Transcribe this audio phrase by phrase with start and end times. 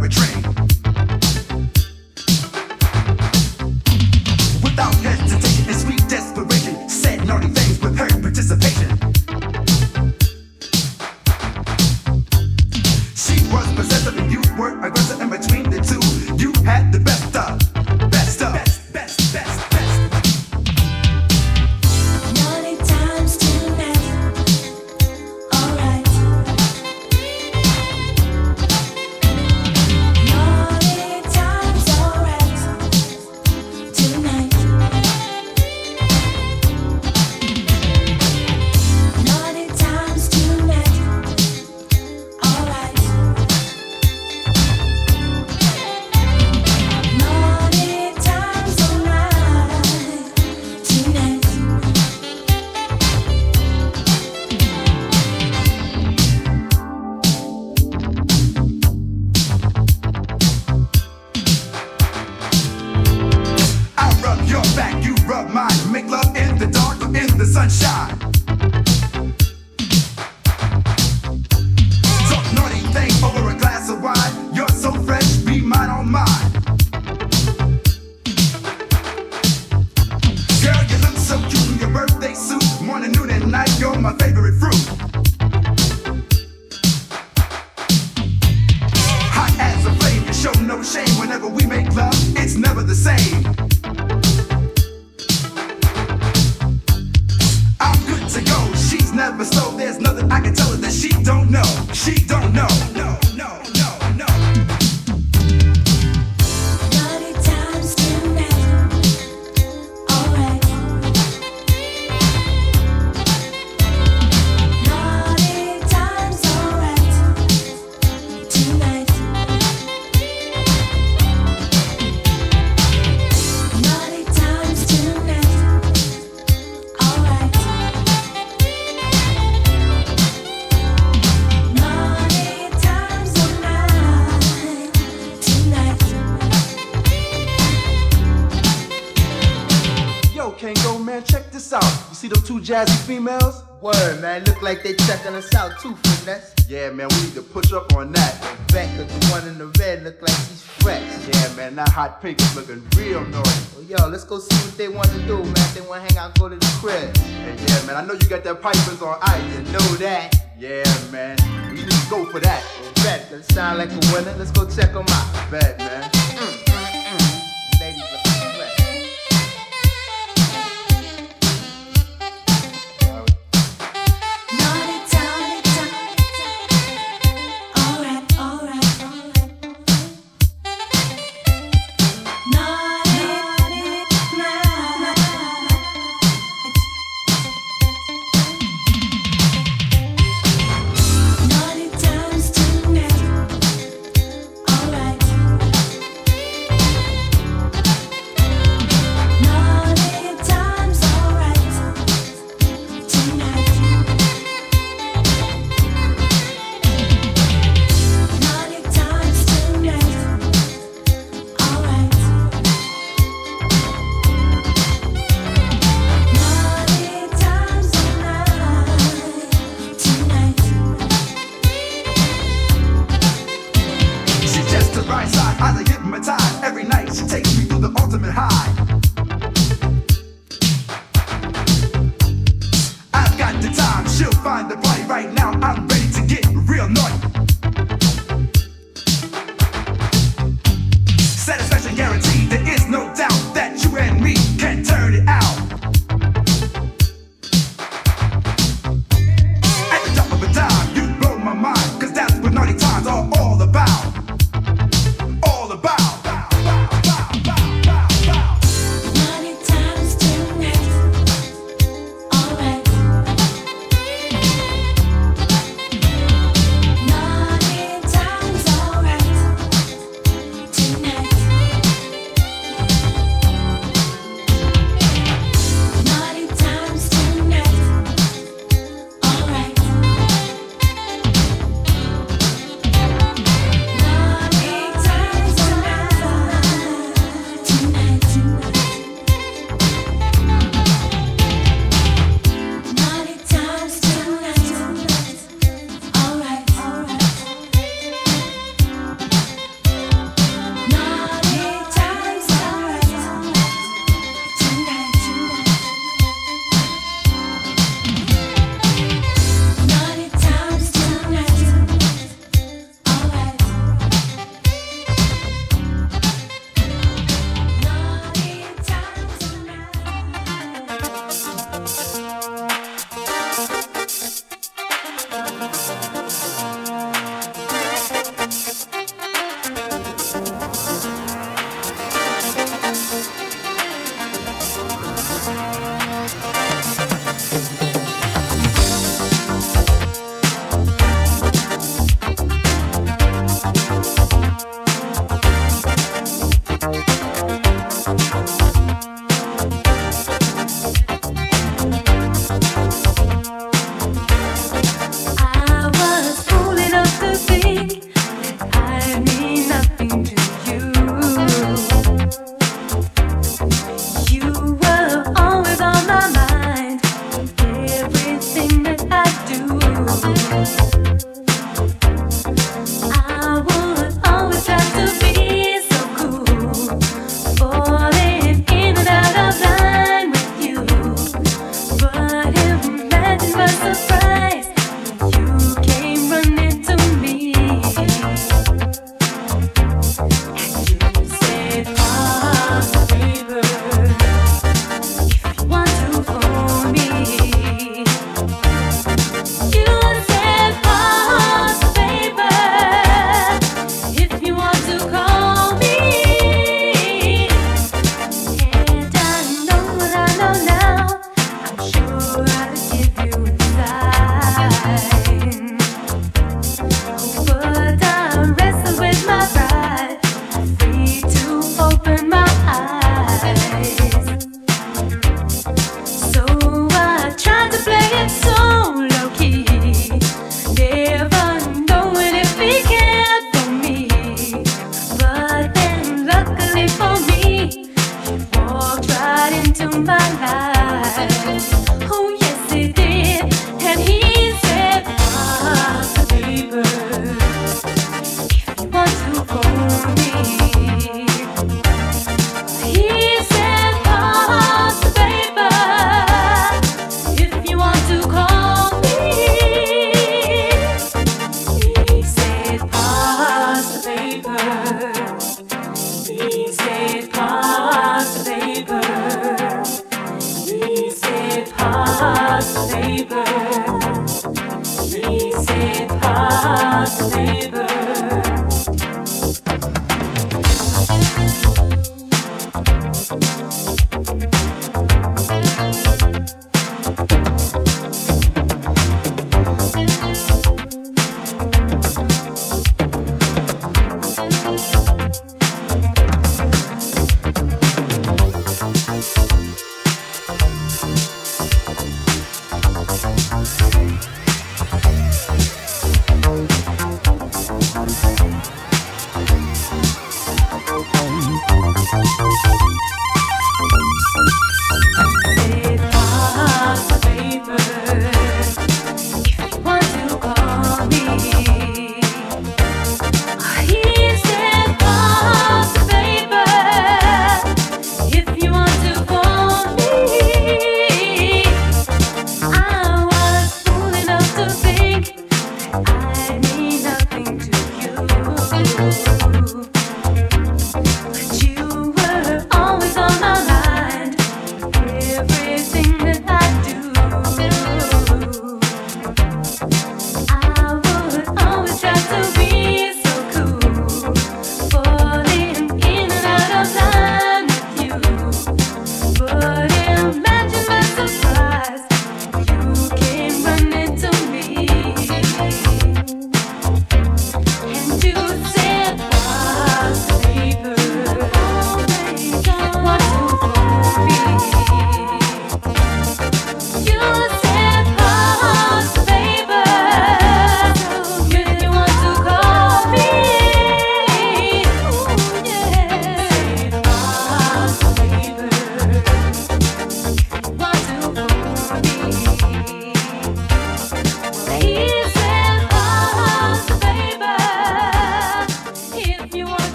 [0.00, 0.47] We train.
[101.98, 103.07] She don't know.
[143.08, 143.64] Females?
[143.80, 144.44] Word, man.
[144.44, 146.54] Look like they checking us out too, finesse.
[146.68, 148.38] Yeah, man, we need to push up on that.
[148.70, 151.02] Bet, cause the one in the red look like she's fresh.
[151.26, 153.50] Yeah, man, that hot pink is looking real naughty.
[153.74, 155.56] Well, yo, let's go see what they want to do, man.
[155.56, 157.16] If they want to hang out, go to the crib.
[157.24, 159.56] And yeah, man, I know you got that pipers on ice.
[159.56, 160.34] You know that.
[160.58, 161.38] Yeah, man,
[161.70, 162.62] we need to go for that.
[162.96, 164.34] Bet, that sound like a winner.
[164.36, 165.50] Let's go check them out.
[165.50, 166.10] Bet, man.
[166.38, 166.67] Ladies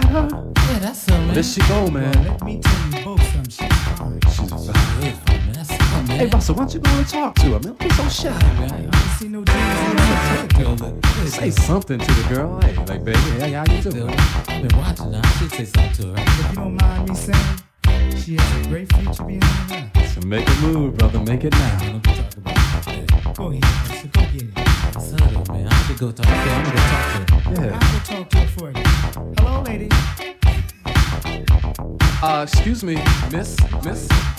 [0.00, 0.52] that her?
[0.56, 1.34] Yeah, that's her, man.
[1.34, 2.12] Where she go, man?
[2.12, 3.72] Well, let me tell you both some shit.
[4.32, 5.52] She's so good, man.
[5.52, 6.18] That's her, man.
[6.18, 7.62] Hey, Russell, why don't you go and talk to her, man?
[7.62, 8.72] Don't be so shy, man.
[8.72, 11.34] I ain't seen no J's.
[11.34, 12.60] Say something to the girl.
[12.60, 14.14] Hey, like, baby, hey, how you doing?
[14.48, 15.20] I've been watching her.
[15.22, 16.24] I should say something to her.
[16.26, 20.06] If you don't mind me saying, she has a great future behind her.
[20.08, 21.20] So make a move, brother.
[21.20, 21.85] Make it now.
[32.46, 32.94] excuse me,
[33.32, 34.35] miss, miss.